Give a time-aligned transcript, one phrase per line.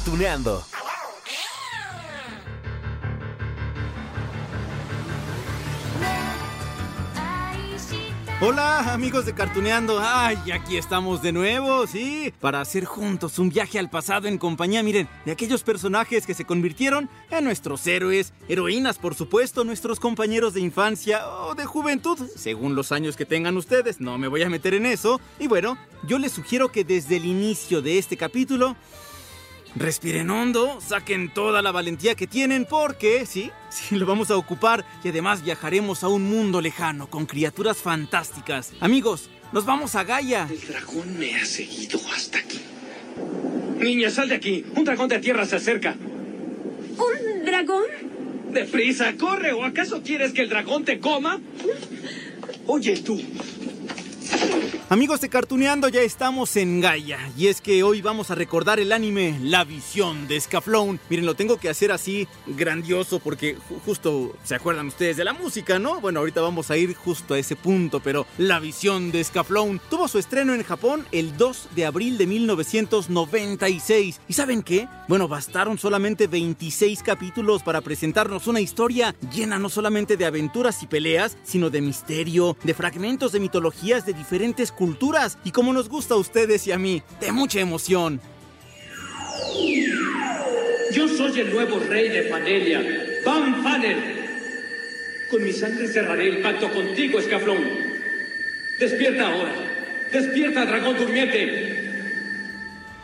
[0.00, 0.64] Cartuneando.
[8.40, 13.78] Hola amigos de Cartuneando, ay, aquí estamos de nuevo, sí, para hacer juntos un viaje
[13.78, 18.96] al pasado en compañía, miren, de aquellos personajes que se convirtieron en nuestros héroes, heroínas
[18.96, 24.00] por supuesto, nuestros compañeros de infancia o de juventud, según los años que tengan ustedes,
[24.00, 27.26] no me voy a meter en eso, y bueno, yo les sugiero que desde el
[27.26, 28.74] inicio de este capítulo
[29.76, 34.84] Respiren hondo, saquen toda la valentía que tienen porque, sí, sí, lo vamos a ocupar
[35.04, 38.72] y además viajaremos a un mundo lejano con criaturas fantásticas.
[38.80, 40.48] Amigos, nos vamos a Gaia.
[40.50, 42.60] El dragón me ha seguido hasta aquí.
[43.78, 44.64] Niña, sal de aquí.
[44.74, 45.94] Un dragón de tierra se acerca.
[45.94, 47.84] ¿Un dragón?
[48.52, 49.52] ¡Deprisa, corre!
[49.52, 51.40] ¿O acaso quieres que el dragón te coma?
[52.66, 53.20] Oye, tú,
[54.90, 57.30] Amigos de Cartuneando, ya estamos en Gaia.
[57.38, 60.98] Y es que hoy vamos a recordar el anime La Visión de Scaflón.
[61.08, 65.78] Miren, lo tengo que hacer así grandioso porque justo se acuerdan ustedes de la música,
[65.78, 66.00] ¿no?
[66.00, 70.08] Bueno, ahorita vamos a ir justo a ese punto, pero La Visión de Scaflón tuvo
[70.08, 74.20] su estreno en Japón el 2 de abril de 1996.
[74.26, 74.88] ¿Y saben qué?
[75.06, 80.88] Bueno, bastaron solamente 26 capítulos para presentarnos una historia llena no solamente de aventuras y
[80.88, 86.12] peleas, sino de misterio, de fragmentos de mitologías de diferentes culturas y como nos gusta
[86.12, 88.20] a ustedes y a mí, de mucha emoción.
[90.92, 92.82] yo soy el nuevo rey de Panelia,
[93.24, 93.96] Van Fanel.
[95.30, 97.64] Con mi sangre cerraré el pacto contigo, Escaflón.
[98.78, 99.54] Despierta ahora.
[100.12, 101.79] Despierta, dragón durmiente.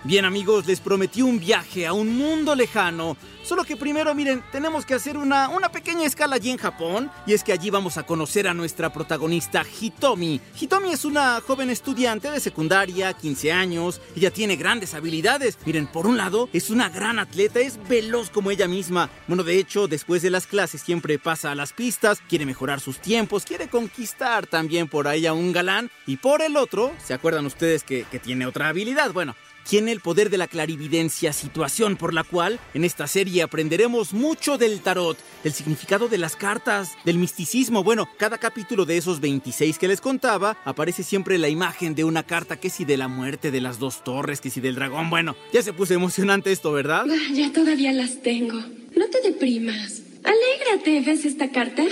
[0.07, 3.17] Bien amigos, les prometí un viaje a un mundo lejano.
[3.43, 7.11] Solo que primero, miren, tenemos que hacer una, una pequeña escala allí en Japón.
[7.27, 10.41] Y es que allí vamos a conocer a nuestra protagonista Hitomi.
[10.61, 14.01] Hitomi es una joven estudiante de secundaria, 15 años.
[14.15, 15.59] Ella tiene grandes habilidades.
[15.67, 19.11] Miren, por un lado, es una gran atleta, es veloz como ella misma.
[19.27, 23.01] Bueno, de hecho, después de las clases siempre pasa a las pistas, quiere mejorar sus
[23.01, 25.91] tiempos, quiere conquistar también por ahí a un galán.
[26.07, 29.13] Y por el otro, ¿se acuerdan ustedes que, que tiene otra habilidad?
[29.13, 29.35] Bueno,
[29.69, 34.59] tiene el poder de la clarividencia, situación por la cual en esta serie aprenderemos mucho
[34.59, 37.83] del tarot, del significado de las cartas, del misticismo.
[37.83, 42.23] Bueno, cada capítulo de esos 26 que les contaba aparece siempre la imagen de una
[42.23, 45.11] carta que si de la muerte de las dos torres, que si del dragón.
[45.11, 47.05] Bueno, ya se puso emocionante esto, ¿verdad?
[47.11, 48.59] Ah, ya todavía las tengo.
[48.97, 50.03] No te deprimas.
[50.23, 51.85] Alégrate, ¿ves esta carta?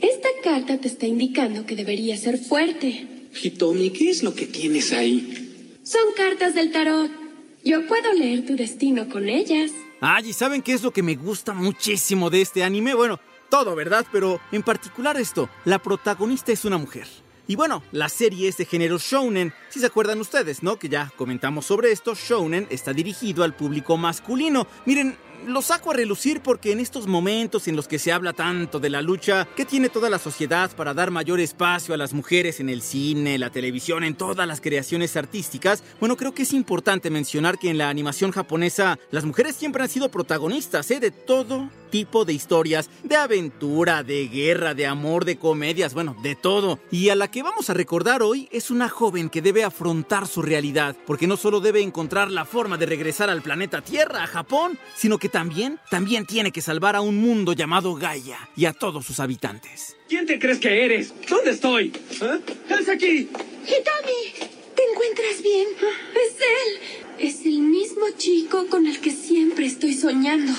[0.00, 3.06] Esta carta te está indicando que deberías ser fuerte.
[3.42, 5.78] Hitomi, ¿qué es lo que tienes ahí?
[5.82, 7.21] Son cartas del tarot.
[7.64, 9.70] Yo puedo leer tu destino con ellas.
[10.00, 12.92] Ay, ¿y saben qué es lo que me gusta muchísimo de este anime?
[12.92, 14.04] Bueno, todo, ¿verdad?
[14.10, 17.06] Pero en particular esto, la protagonista es una mujer.
[17.46, 19.52] Y bueno, la serie es de género shounen.
[19.68, 20.76] Si se acuerdan ustedes, ¿no?
[20.76, 24.66] Que ya comentamos sobre esto, shounen está dirigido al público masculino.
[24.84, 25.16] Miren,
[25.46, 28.90] lo saco a relucir porque en estos momentos en los que se habla tanto de
[28.90, 32.68] la lucha que tiene toda la sociedad para dar mayor espacio a las mujeres en
[32.68, 37.58] el cine, la televisión, en todas las creaciones artísticas, bueno, creo que es importante mencionar
[37.58, 41.00] que en la animación japonesa las mujeres siempre han sido protagonistas, ¿eh?
[41.00, 46.34] De todo tipo de historias, de aventura, de guerra, de amor, de comedias, bueno, de
[46.34, 46.80] todo.
[46.90, 50.40] Y a la que vamos a recordar hoy es una joven que debe afrontar su
[50.40, 54.78] realidad, porque no solo debe encontrar la forma de regresar al planeta Tierra, a Japón,
[54.96, 59.04] sino que también, también tiene que salvar a un mundo llamado Gaia y a todos
[59.04, 59.94] sus habitantes.
[60.08, 61.12] ¿Quién te crees que eres?
[61.28, 61.92] ¿Dónde estoy?
[62.22, 62.40] ¿Eh?
[62.70, 63.28] ¡Es aquí!
[63.28, 64.48] ¡Hitomi!
[64.74, 65.68] ¿Te encuentras bien?
[66.14, 67.02] Es él.
[67.18, 70.52] Es el mismo chico con el que siempre estoy soñando.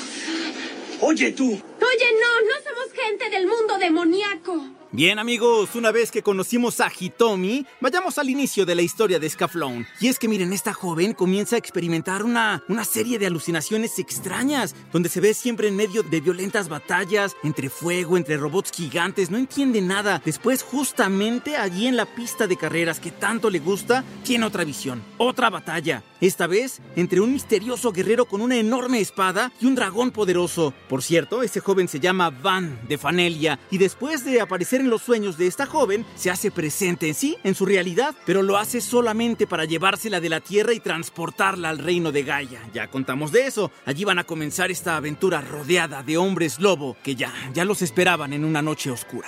[1.06, 1.44] Oye tú.
[1.52, 4.66] Oye, no, no somos gente del mundo demoníaco.
[4.94, 9.30] Bien amigos, una vez que conocimos a Hitomi, vayamos al inicio de la historia de
[9.30, 9.86] Scaflón.
[10.00, 14.76] Y es que miren, esta joven comienza a experimentar una, una serie de alucinaciones extrañas,
[14.94, 19.38] donde se ve siempre en medio de violentas batallas, entre fuego, entre robots gigantes, no
[19.38, 20.22] entiende nada.
[20.24, 25.04] Después, justamente allí en la pista de carreras que tanto le gusta, tiene otra visión,
[25.18, 26.02] otra batalla.
[26.24, 30.74] Esta vez, entre un misterioso guerrero con una enorme espada y un dragón poderoso.
[30.88, 35.02] Por cierto, ese joven se llama Van de Fanelia, y después de aparecer en los
[35.02, 38.80] sueños de esta joven, se hace presente en sí, en su realidad, pero lo hace
[38.80, 42.62] solamente para llevársela de la Tierra y transportarla al reino de Gaia.
[42.74, 43.70] Ya contamos de eso.
[43.84, 48.32] Allí van a comenzar esta aventura rodeada de hombres lobo que ya, ya los esperaban
[48.32, 49.28] en una noche oscura.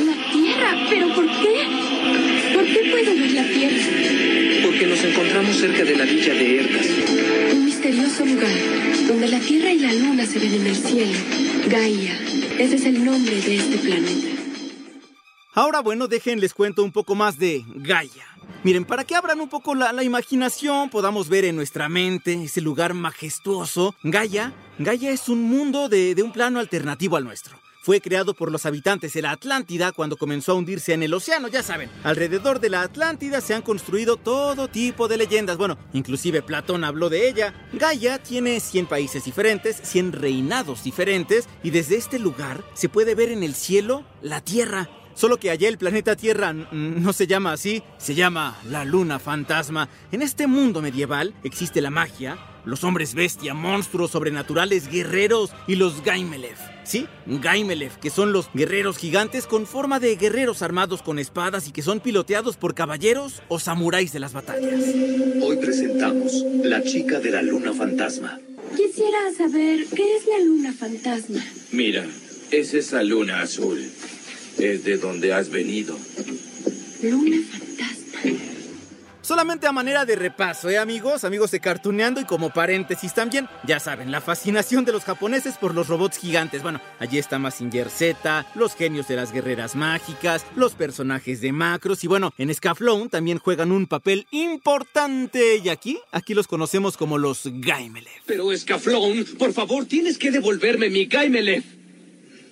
[0.00, 2.54] La Tierra, pero ¿por qué?
[2.54, 3.21] ¿Por qué puedo
[5.02, 6.86] nos encontramos cerca de la villa de Erdas.
[7.52, 8.50] Un misterioso lugar
[9.08, 11.18] donde la Tierra y la Luna se ven en el cielo.
[11.68, 12.20] Gaia.
[12.58, 14.28] Ese es el nombre de este planeta.
[15.54, 18.26] Ahora bueno, dejen les cuento un poco más de Gaia.
[18.62, 22.60] Miren, para que abran un poco la, la imaginación, podamos ver en nuestra mente ese
[22.60, 27.61] lugar majestuoso, Gaia, Gaia es un mundo de, de un plano alternativo al nuestro.
[27.82, 31.48] Fue creado por los habitantes de la Atlántida cuando comenzó a hundirse en el océano,
[31.48, 31.90] ya saben.
[32.04, 35.56] Alrededor de la Atlántida se han construido todo tipo de leyendas.
[35.56, 37.52] Bueno, inclusive Platón habló de ella.
[37.72, 43.30] Gaia tiene 100 países diferentes, 100 reinados diferentes y desde este lugar se puede ver
[43.30, 44.88] en el cielo la Tierra.
[45.14, 49.88] Solo que allá el planeta Tierra no se llama así, se llama la Luna Fantasma.
[50.12, 56.02] En este mundo medieval existe la magia, los hombres bestia, monstruos sobrenaturales, guerreros y los
[56.02, 56.56] Gaimelev.
[56.84, 61.72] Sí, Gaimelev, que son los guerreros gigantes con forma de guerreros armados con espadas y
[61.72, 64.84] que son piloteados por caballeros o samuráis de las batallas.
[65.42, 66.32] Hoy presentamos
[66.62, 68.38] La chica de la luna fantasma.
[68.76, 71.44] Quisiera saber qué es la luna fantasma.
[71.72, 72.06] Mira,
[72.50, 73.82] es esa luna azul.
[74.58, 75.96] Es de donde has venido.
[77.02, 78.51] Luna fantasma.
[79.32, 81.24] Solamente a manera de repaso, ¿eh, amigos?
[81.24, 85.74] Amigos de Cartuneando y como paréntesis también, ya saben, la fascinación de los japoneses por
[85.74, 86.62] los robots gigantes.
[86.62, 92.04] Bueno, allí está Mazinger Z, los genios de las guerreras mágicas, los personajes de Macros
[92.04, 95.62] y bueno, en Scaflón también juegan un papel importante.
[95.64, 98.12] Y aquí, aquí los conocemos como los Gaimelev.
[98.26, 101.64] Pero Escaflón, por favor, tienes que devolverme mi Gaimelev.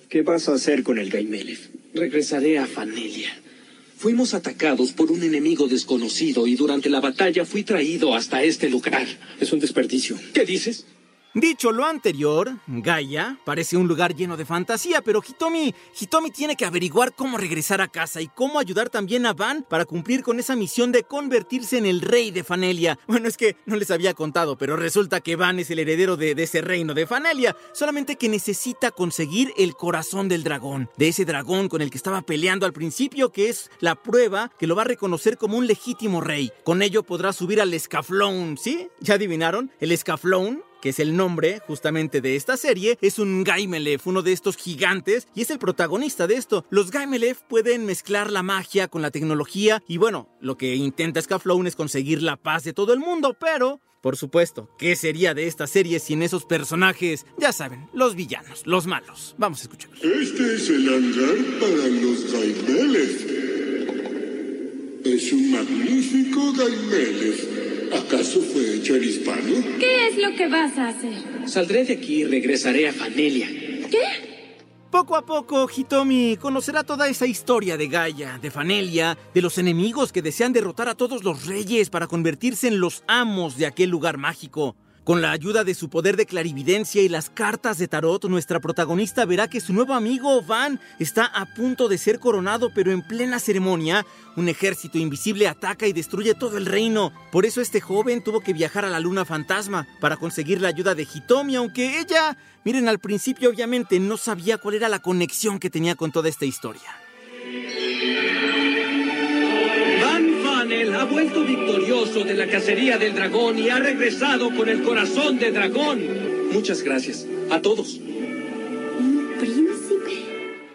[0.09, 1.59] ¿Qué vas a hacer con el Gaimelev?
[1.93, 3.39] Regresaré a Fanelia.
[4.01, 9.05] Fuimos atacados por un enemigo desconocido y durante la batalla fui traído hasta este lugar.
[9.39, 10.17] Es un desperdicio.
[10.33, 10.87] ¿Qué dices?
[11.33, 16.65] Dicho lo anterior, Gaia parece un lugar lleno de fantasía, pero Hitomi, Hitomi tiene que
[16.65, 20.57] averiguar cómo regresar a casa y cómo ayudar también a Van para cumplir con esa
[20.57, 22.99] misión de convertirse en el rey de Fanelia.
[23.11, 26.31] Bueno, es que no les había contado, pero resulta que Van es el heredero de,
[26.31, 31.69] ese reino de Fanelia, solamente que necesita conseguir el corazón del dragón, de ese dragón
[31.69, 34.85] con el que estaba peleando al principio, que es la prueba que lo va a
[34.85, 36.51] reconocer como un legítimo rey.
[36.63, 38.87] Con ello podrá subir al escaflón, ¿sí?
[38.99, 39.71] ¿Ya adivinaron?
[39.79, 44.33] El escaflón que es el nombre justamente de esta serie, es un Gaimelev, uno de
[44.33, 46.65] estos gigantes, y es el protagonista de esto.
[46.69, 51.67] Los Gaimelev pueden mezclar la magia con la tecnología, y bueno, lo que intenta Scaflón
[51.67, 53.79] es conseguir la paz de todo el mundo, pero...
[54.01, 57.27] Por supuesto, ¿qué sería de esta serie sin esos personajes?
[57.37, 59.35] Ya saben, los villanos, los malos.
[59.37, 59.91] Vamos a escuchar.
[59.93, 63.27] Este es el hangar para los Gaimeles.
[65.05, 67.70] Es un magnífico Gaimeles.
[67.93, 69.53] ¿Acaso fue hecho en hispano?
[69.79, 71.13] ¿Qué es lo que vas a hacer?
[71.45, 73.47] Saldré de aquí y regresaré a Fanelia.
[73.47, 74.31] ¿Qué?
[74.91, 80.11] Poco a poco, Hitomi conocerá toda esa historia de Gaia, de Fanelia, de los enemigos
[80.11, 84.17] que desean derrotar a todos los reyes para convertirse en los amos de aquel lugar
[84.17, 84.75] mágico.
[85.03, 89.25] Con la ayuda de su poder de clarividencia y las cartas de tarot, nuestra protagonista
[89.25, 93.39] verá que su nuevo amigo Van está a punto de ser coronado, pero en plena
[93.39, 94.05] ceremonia,
[94.35, 97.11] un ejército invisible ataca y destruye todo el reino.
[97.31, 100.93] Por eso este joven tuvo que viajar a la luna fantasma para conseguir la ayuda
[100.93, 105.71] de Hitomi, aunque ella, miren, al principio obviamente no sabía cuál era la conexión que
[105.71, 107.00] tenía con toda esta historia.
[110.71, 115.51] Ha vuelto victorioso de la cacería del dragón y ha regresado con el corazón de
[115.51, 116.01] dragón.
[116.53, 117.27] Muchas gracias.
[117.49, 117.99] A todos.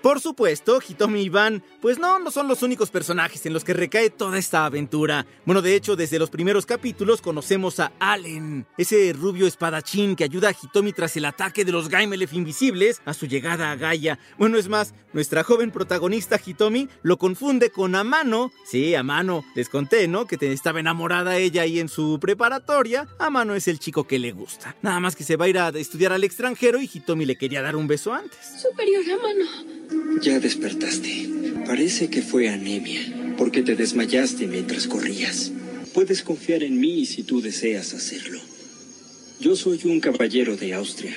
[0.07, 3.75] Por supuesto, Hitomi y Van, pues no, no son los únicos personajes en los que
[3.75, 5.27] recae toda esta aventura.
[5.45, 10.51] Bueno, de hecho, desde los primeros capítulos conocemos a Allen, ese rubio espadachín que ayuda
[10.51, 14.21] a Hitomi tras el ataque de los Gaimelev invisibles a su llegada a Gaia.
[14.39, 18.53] Bueno, es más, nuestra joven protagonista Hitomi lo confunde con Amano.
[18.65, 20.29] Sí, Amano, les conté, ¿no?
[20.29, 23.09] Que estaba enamorada ella ahí en su preparatoria.
[23.19, 24.77] Amano es el chico que le gusta.
[24.83, 27.61] Nada más que se va a ir a estudiar al extranjero y Hitomi le quería
[27.61, 28.63] dar un beso antes.
[28.63, 29.96] Superior a mano.
[30.23, 31.29] Ya despertaste.
[31.67, 35.53] Parece que fue anemia, porque te desmayaste mientras corrías.
[35.95, 38.41] Puedes confiar en mí si tú deseas hacerlo.
[39.41, 41.15] Yo soy un caballero de Austria,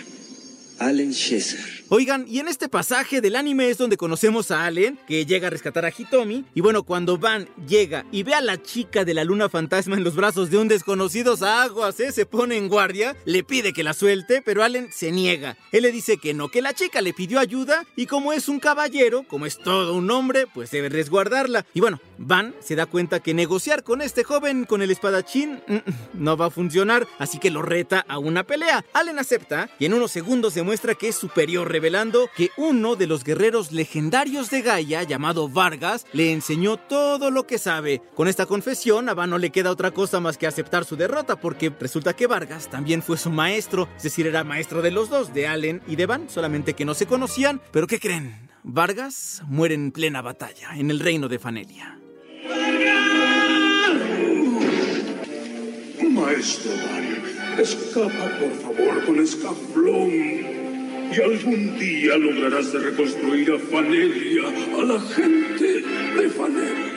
[0.80, 1.80] Allen Schesser.
[1.92, 5.50] Oigan, y en este pasaje del anime es donde conocemos a Allen, que llega a
[5.50, 6.46] rescatar a Hitomi.
[6.54, 10.04] Y bueno, cuando Van llega y ve a la chica de la luna fantasma en
[10.04, 12.12] los brazos de un desconocido aguas, ¿eh?
[12.12, 15.58] se pone en guardia, le pide que la suelte, pero Allen se niega.
[15.72, 18.60] Él le dice que no, que la chica le pidió ayuda y como es un
[18.60, 21.66] caballero, como es todo un hombre, pues debe resguardarla.
[21.74, 25.74] Y bueno, Van se da cuenta que negociar con este joven, con el espadachín, mm,
[25.74, 25.82] mm,
[26.14, 28.86] no va a funcionar, así que lo reta a una pelea.
[28.94, 33.24] Allen acepta y en unos segundos demuestra que es superior, revelando que uno de los
[33.24, 38.04] guerreros legendarios de Gaia, llamado Vargas, le enseñó todo lo que sabe.
[38.14, 41.38] Con esta confesión, a Van no le queda otra cosa más que aceptar su derrota,
[41.38, 45.34] porque resulta que Vargas también fue su maestro, es decir, era maestro de los dos,
[45.34, 47.60] de Allen y de Van, solamente que no se conocían.
[47.72, 48.48] Pero ¿qué creen?
[48.62, 51.98] Vargas muere en plena batalla, en el reino de Fanelia.
[56.12, 57.18] Maestro Dario,
[57.58, 60.59] escapa por favor con Escaflón.
[61.12, 66.90] Y algún día lograrás reconstruir a Fanelia, a la gente de Fanelia.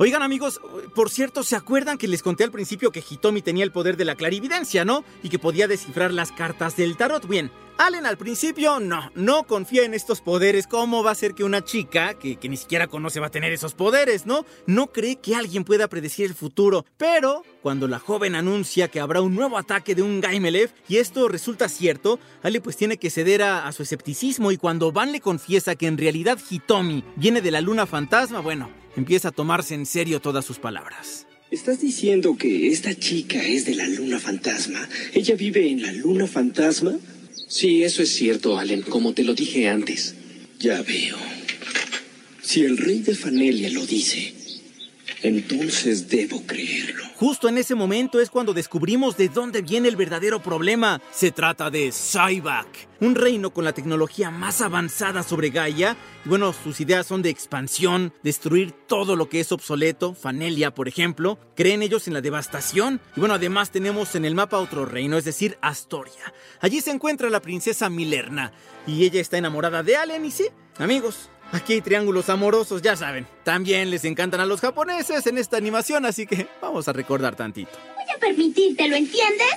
[0.00, 0.60] Oigan amigos,
[0.94, 4.04] por cierto, ¿se acuerdan que les conté al principio que Hitomi tenía el poder de
[4.04, 5.04] la clarividencia, no?
[5.24, 7.26] Y que podía descifrar las cartas del tarot.
[7.26, 10.66] Bien, Allen al principio no, no confía en estos poderes.
[10.66, 13.74] ¿Cómo va a ser que una chica que, ni siquiera conoce va a tener esos
[13.74, 14.44] poderes, no?
[14.66, 16.84] No cree que alguien pueda predecir el futuro.
[16.96, 21.28] Pero cuando la joven anuncia que habrá un nuevo ataque de un Gaimelev y esto
[21.28, 25.76] resulta cierto, Ale pues tiene que ceder a su escepticismo y cuando Van le confiesa
[25.76, 30.20] que en realidad Hitomi viene de la luna fantasma, bueno, empieza a tomarse en serio
[30.20, 31.28] todas sus palabras.
[31.52, 34.88] ¿Estás diciendo que esta chica es de la luna fantasma?
[35.14, 36.98] ¿Ella vive en la luna fantasma?
[37.48, 40.14] Sí, eso es cierto, Allen, como te lo dije antes.
[40.60, 41.16] Ya veo.
[42.42, 44.34] Si el rey de Fanelia lo dice,
[45.22, 47.04] entonces debo creerlo.
[47.16, 51.02] Justo en ese momento es cuando descubrimos de dónde viene el verdadero problema.
[51.10, 55.96] Se trata de Cybac, un reino con la tecnología más avanzada sobre Gaia.
[56.24, 60.86] Y bueno, sus ideas son de expansión, destruir todo lo que es obsoleto, Fanelia, por
[60.86, 61.38] ejemplo.
[61.56, 63.00] Creen ellos en la devastación.
[63.16, 66.32] Y bueno, además tenemos en el mapa otro reino, es decir, Astoria.
[66.60, 68.52] Allí se encuentra la princesa Milerna.
[68.86, 70.46] Y ella está enamorada de Allen y sí,
[70.78, 73.26] amigos, Aquí hay triángulos amorosos, ya saben.
[73.42, 77.70] También les encantan a los japoneses en esta animación, así que vamos a recordar tantito.
[77.94, 79.54] Voy a permitírtelo, ¿entiendes?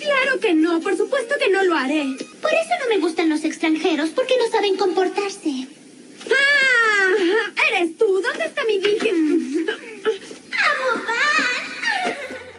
[0.00, 2.04] Claro que no, por supuesto que no lo haré.
[2.40, 5.66] Por eso no me gustan los extranjeros, porque no saben comportarse.
[6.30, 7.52] ¡Ah!
[7.72, 8.06] ¡Eres tú!
[8.06, 9.27] ¿Dónde está mi virgen?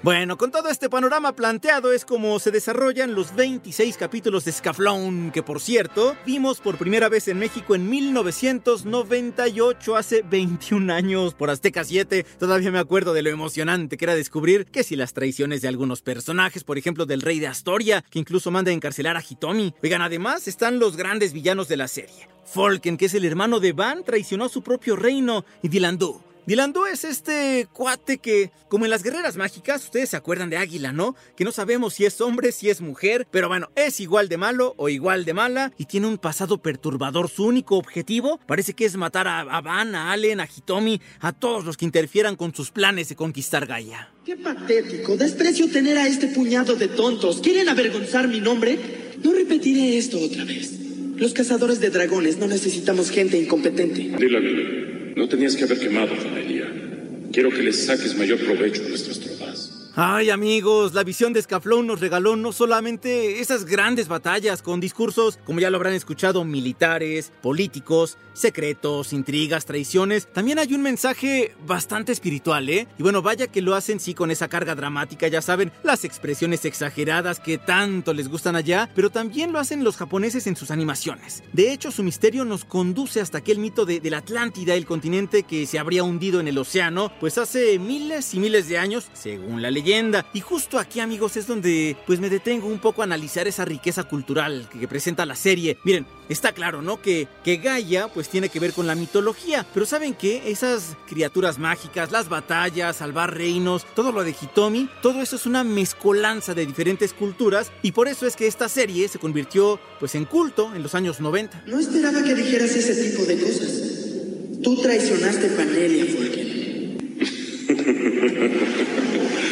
[0.01, 5.32] Bueno, con todo este panorama planteado es como se desarrollan los 26 capítulos de Scaflón,
[5.32, 11.50] que por cierto, vimos por primera vez en México en 1998, hace 21 años, por
[11.50, 12.25] Azteca 7.
[12.39, 16.01] Todavía me acuerdo de lo emocionante que era descubrir que si las traiciones de algunos
[16.01, 19.74] personajes, por ejemplo del rey de Astoria, que incluso manda a encarcelar a Hitomi.
[19.84, 22.29] Oigan, además están los grandes villanos de la serie.
[22.46, 26.86] Folken, que es el hermano de Van, traicionó a su propio reino, y Dilandu, Dilandú
[26.86, 31.15] es este cuate que, como en las guerreras mágicas, ustedes se acuerdan de Águila, ¿no?
[31.36, 34.74] Que no sabemos si es hombre, si es mujer, pero bueno, es igual de malo
[34.77, 37.29] o igual de mala y tiene un pasado perturbador.
[37.29, 41.34] Su único objetivo parece que es matar a, a Van, a Allen, a Hitomi, a
[41.34, 44.12] todos los que interfieran con sus planes de conquistar Gaia.
[44.25, 45.17] ¡Qué patético!
[45.17, 47.41] Desprecio tener a este puñado de tontos.
[47.41, 48.79] ¿Quieren avergonzar mi nombre?
[49.24, 50.79] No repetiré esto otra vez.
[51.15, 54.15] Los cazadores de dragones no necesitamos gente incompetente.
[54.17, 56.68] Dylan, no tenías que haber quemado, Fanelia.
[57.32, 59.38] Quiero que les saques mayor provecho a nuestras tropas.
[60.01, 65.38] Ay amigos, la visión de Scaflón nos regaló no solamente esas grandes batallas con discursos,
[65.44, 72.13] como ya lo habrán escuchado, militares, políticos, secretos, intrigas, traiciones, también hay un mensaje bastante
[72.13, 72.88] espiritual, ¿eh?
[72.98, 76.63] Y bueno, vaya que lo hacen sí con esa carga dramática, ya saben, las expresiones
[76.63, 81.44] exageradas que tanto les gustan allá, pero también lo hacen los japoneses en sus animaciones.
[81.51, 85.65] De hecho, su misterio nos conduce hasta aquel mito de la Atlántida, el continente que
[85.65, 89.70] se habría hundido en el océano, pues hace miles y miles de años, según la
[89.70, 89.88] leyenda.
[90.34, 94.03] Y justo aquí, amigos, es donde pues me detengo un poco a analizar esa riqueza
[94.03, 95.79] cultural que, que presenta la serie.
[95.84, 97.01] Miren, está claro, ¿no?
[97.01, 100.43] Que, que Gaia pues tiene que ver con la mitología, pero ¿saben qué?
[100.46, 105.63] Esas criaturas mágicas, las batallas, salvar reinos, todo lo de Hitomi, todo eso es una
[105.63, 110.25] mezcolanza de diferentes culturas y por eso es que esta serie se convirtió pues en
[110.25, 111.63] culto en los años 90.
[111.65, 113.72] No esperaba que dijeras ese tipo de cosas.
[114.62, 116.60] Tú traicionaste Panelia, Volken.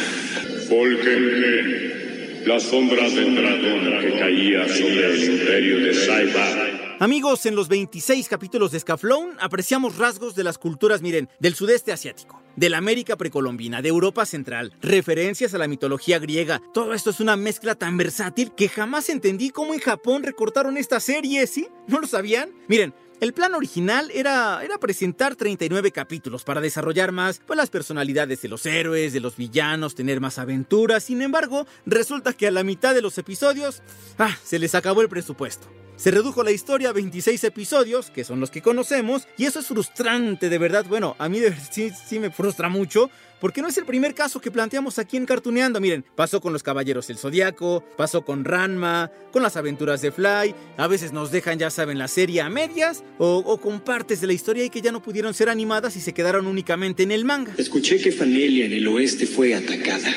[0.68, 6.68] Volken, la sombra del dragón que caía sobre el imperio de Saiba.
[7.00, 11.92] Amigos, en los 26 capítulos de Scaflón apreciamos rasgos de las culturas, miren, del sudeste
[11.92, 16.60] asiático, de la América precolombina, de Europa central, referencias a la mitología griega.
[16.74, 20.98] Todo esto es una mezcla tan versátil que jamás entendí cómo en Japón recortaron esta
[20.98, 21.68] serie, ¿sí?
[21.86, 22.50] ¿No lo sabían?
[22.66, 28.42] Miren, el plan original era, era presentar 39 capítulos para desarrollar más pues, las personalidades
[28.42, 31.04] de los héroes, de los villanos, tener más aventuras.
[31.04, 33.82] Sin embargo, resulta que a la mitad de los episodios,
[34.18, 35.68] ah, se les acabó el presupuesto.
[35.98, 39.66] Se redujo la historia a 26 episodios, que son los que conocemos, y eso es
[39.66, 40.86] frustrante, de verdad.
[40.88, 44.14] Bueno, a mí de verdad sí, sí me frustra mucho, porque no es el primer
[44.14, 45.80] caso que planteamos aquí en Cartuneando.
[45.80, 50.54] Miren, pasó con los Caballeros del Zodiaco, pasó con Ranma, con las aventuras de Fly,
[50.76, 54.28] a veces nos dejan, ya saben, la serie a medias, o, o con partes de
[54.28, 57.24] la historia y que ya no pudieron ser animadas y se quedaron únicamente en el
[57.24, 57.54] manga.
[57.58, 60.14] Escuché que Fanelia en el oeste fue atacada.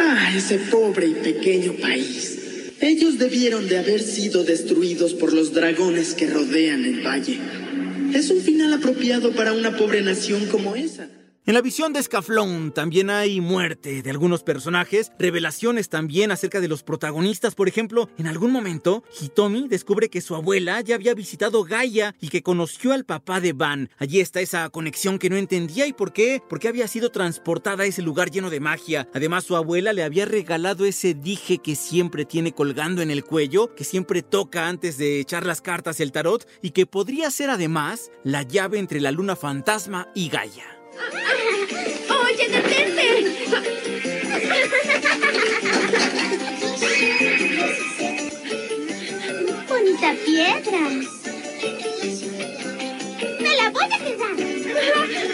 [0.00, 2.43] Ah, ese pobre y pequeño país.
[2.80, 7.38] Ellos debieron de haber sido destruidos por los dragones que rodean el valle.
[8.14, 11.08] Es un final apropiado para una pobre nación como esa.
[11.46, 16.68] En la visión de Scaflón también hay muerte de algunos personajes, revelaciones también acerca de
[16.68, 17.54] los protagonistas.
[17.54, 22.30] Por ejemplo, en algún momento, Hitomi descubre que su abuela ya había visitado Gaia y
[22.30, 23.90] que conoció al papá de Van.
[23.98, 27.86] Allí está esa conexión que no entendía y por qué, porque había sido transportada a
[27.86, 29.06] ese lugar lleno de magia.
[29.12, 33.74] Además, su abuela le había regalado ese dije que siempre tiene colgando en el cuello,
[33.74, 38.10] que siempre toca antes de echar las cartas el tarot y que podría ser además
[38.22, 40.73] la llave entre la luna fantasma y Gaia.
[42.24, 43.06] ¡Oye, detente!
[49.68, 50.80] Bonita piedra.
[53.40, 54.34] ¡Me la voy a quedar!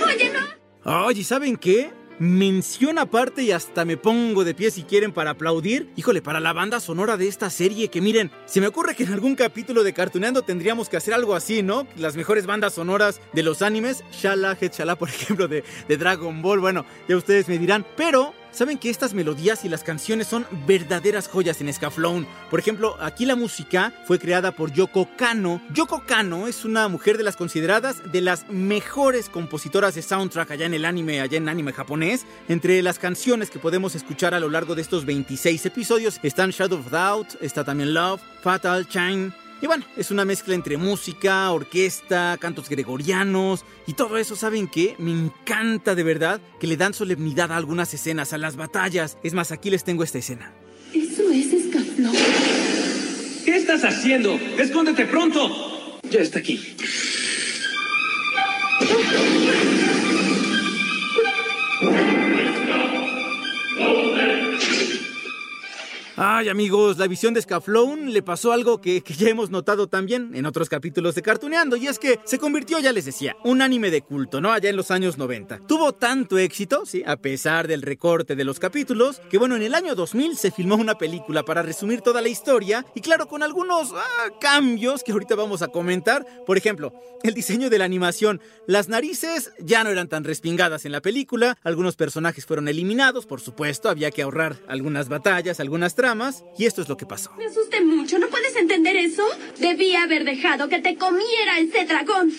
[0.07, 1.07] Oye, no.
[1.07, 1.91] Oye, ¿saben qué?
[2.21, 5.91] Mención aparte y hasta me pongo de pie si quieren para aplaudir.
[5.97, 9.13] Híjole, para la banda sonora de esta serie, que miren, se me ocurre que en
[9.15, 11.87] algún capítulo de Cartuneando tendríamos que hacer algo así, ¿no?
[11.97, 16.61] Las mejores bandas sonoras de los animes, Shala, Shala, por ejemplo, de, de Dragon Ball,
[16.61, 21.29] bueno, ya ustedes me dirán, pero Saben que estas melodías y las canciones son verdaderas
[21.29, 22.27] joyas en Scaflón.
[22.51, 25.63] Por ejemplo, aquí la música fue creada por Yoko Kano.
[25.73, 30.67] Yoko Kano es una mujer de las consideradas de las mejores compositoras de soundtrack allá
[30.67, 32.27] en el anime, allá en anime japonés.
[32.49, 36.81] Entre las canciones que podemos escuchar a lo largo de estos 26 episodios están Shadow
[36.81, 42.37] of Doubt, está también Love, Fatal, Chime, y bueno, es una mezcla entre música, orquesta,
[42.41, 44.95] cantos gregorianos y todo eso, ¿saben qué?
[44.99, 49.19] Me encanta de verdad que le dan solemnidad a algunas escenas, a las batallas.
[49.23, 50.53] Es más, aquí les tengo esta escena.
[50.95, 52.15] Eso es escaflón.
[53.45, 54.35] ¿Qué estás haciendo?
[54.59, 55.99] ¡Escóndete pronto!
[56.11, 56.77] Ya está aquí.
[66.23, 70.33] Ay amigos, la visión de Scaflón le pasó algo que, que, ya hemos notado también
[70.35, 73.91] en otros capítulos de Cartuneando y es que se convirtió, ya les decía, un anime
[73.91, 74.53] de culto, ¿no?
[74.53, 75.61] Allá en los años 90.
[75.67, 79.75] Tuvo tanto éxito, sí, a pesar del recorte de los capítulos, que bueno, en el
[79.75, 83.95] año 2000 se filmó una película para resumir toda la historia y claro, con algunos
[83.95, 86.27] ah, cambios que ahorita vamos a comentar.
[86.45, 88.43] Por ejemplo, el diseño de la animación.
[88.67, 93.41] Las narices ya no eran tan respingadas en la película, algunos personajes fueron eliminados, por
[93.41, 96.10] supuesto, había que ahorrar algunas batallas, algunas tramas
[96.59, 97.31] y esto es lo que pasó.
[97.37, 99.23] Me asusté mucho, ¿no puedes entender eso?
[99.59, 102.33] Debía haber dejado que te comiera ese dragón.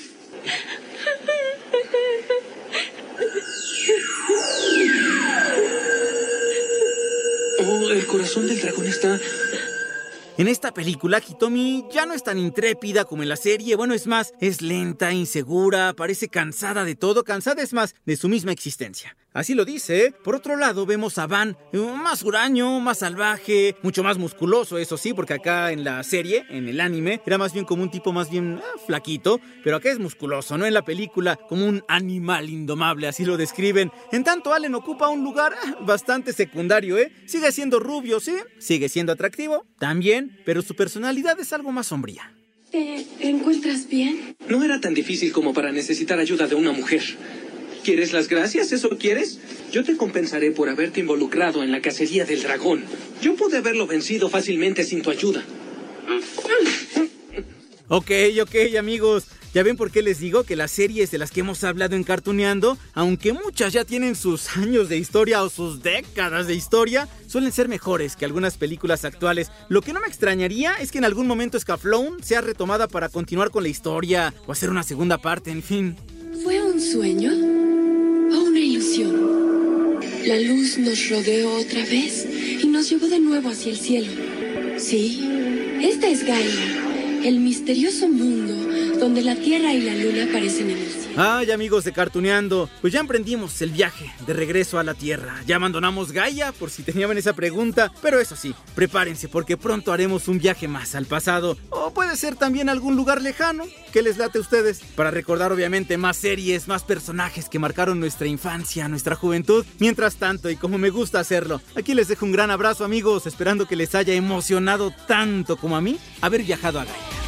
[7.64, 9.20] Oh, el corazón del dragón está
[10.42, 13.76] en esta película, Hitomi ya no es tan intrépida como en la serie.
[13.76, 18.28] Bueno, es más, es lenta, insegura, parece cansada de todo, cansada es más de su
[18.28, 19.16] misma existencia.
[19.34, 20.14] Así lo dice.
[20.24, 24.98] Por otro lado, vemos a Van, eh, más huraño, más salvaje, mucho más musculoso, eso
[24.98, 28.12] sí, porque acá en la serie, en el anime, era más bien como un tipo
[28.12, 30.66] más bien ah, flaquito, pero acá es musculoso, ¿no?
[30.66, 33.90] En la película, como un animal indomable, así lo describen.
[34.12, 37.14] En tanto, Allen ocupa un lugar ah, bastante secundario, ¿eh?
[37.26, 42.34] Sigue siendo rubio, sí, sigue siendo atractivo, también, pero su personalidad es algo más sombría.
[42.72, 44.36] ¿Te encuentras bien?
[44.48, 47.02] No era tan difícil como para necesitar ayuda de una mujer.
[47.84, 48.72] ¿Quieres las gracias?
[48.72, 49.40] ¿Eso quieres?
[49.72, 52.84] Yo te compensaré por haberte involucrado en la cacería del dragón.
[53.22, 55.44] Yo pude haberlo vencido fácilmente sin tu ayuda.
[57.88, 59.26] Ok, ok, amigos.
[59.54, 62.06] Ya ven por qué les digo que las series de las que hemos hablado en
[62.06, 67.52] Cartuneando, aunque muchas ya tienen sus años de historia o sus décadas de historia, suelen
[67.52, 69.52] ser mejores que algunas películas actuales.
[69.68, 73.52] Lo que no me extrañaría es que en algún momento Scaflón sea retomada para continuar
[73.52, 75.98] con la historia o hacer una segunda parte, en fin.
[76.44, 80.00] ¿Fue un sueño o una ilusión?
[80.26, 82.26] La luz nos rodeó otra vez
[82.64, 84.12] y nos llevó de nuevo hacia el cielo.
[84.78, 85.28] Sí,
[85.82, 90.88] esta es Gaia, el misterioso mundo donde la Tierra y la Luna aparecen en el
[90.88, 91.02] cielo.
[91.18, 95.42] Ay amigos de Cartuneando, pues ya emprendimos el viaje de regreso a la Tierra.
[95.48, 100.28] Ya abandonamos Gaia por si tenían esa pregunta, pero eso sí, prepárense porque pronto haremos
[100.28, 104.38] un viaje más al pasado o puede ser también algún lugar lejano que les late
[104.38, 109.66] a ustedes para recordar obviamente más series, más personajes que marcaron nuestra infancia, nuestra juventud.
[109.80, 113.66] Mientras tanto, y como me gusta hacerlo, aquí les dejo un gran abrazo amigos, esperando
[113.66, 117.21] que les haya emocionado tanto como a mí haber viajado a Gaia.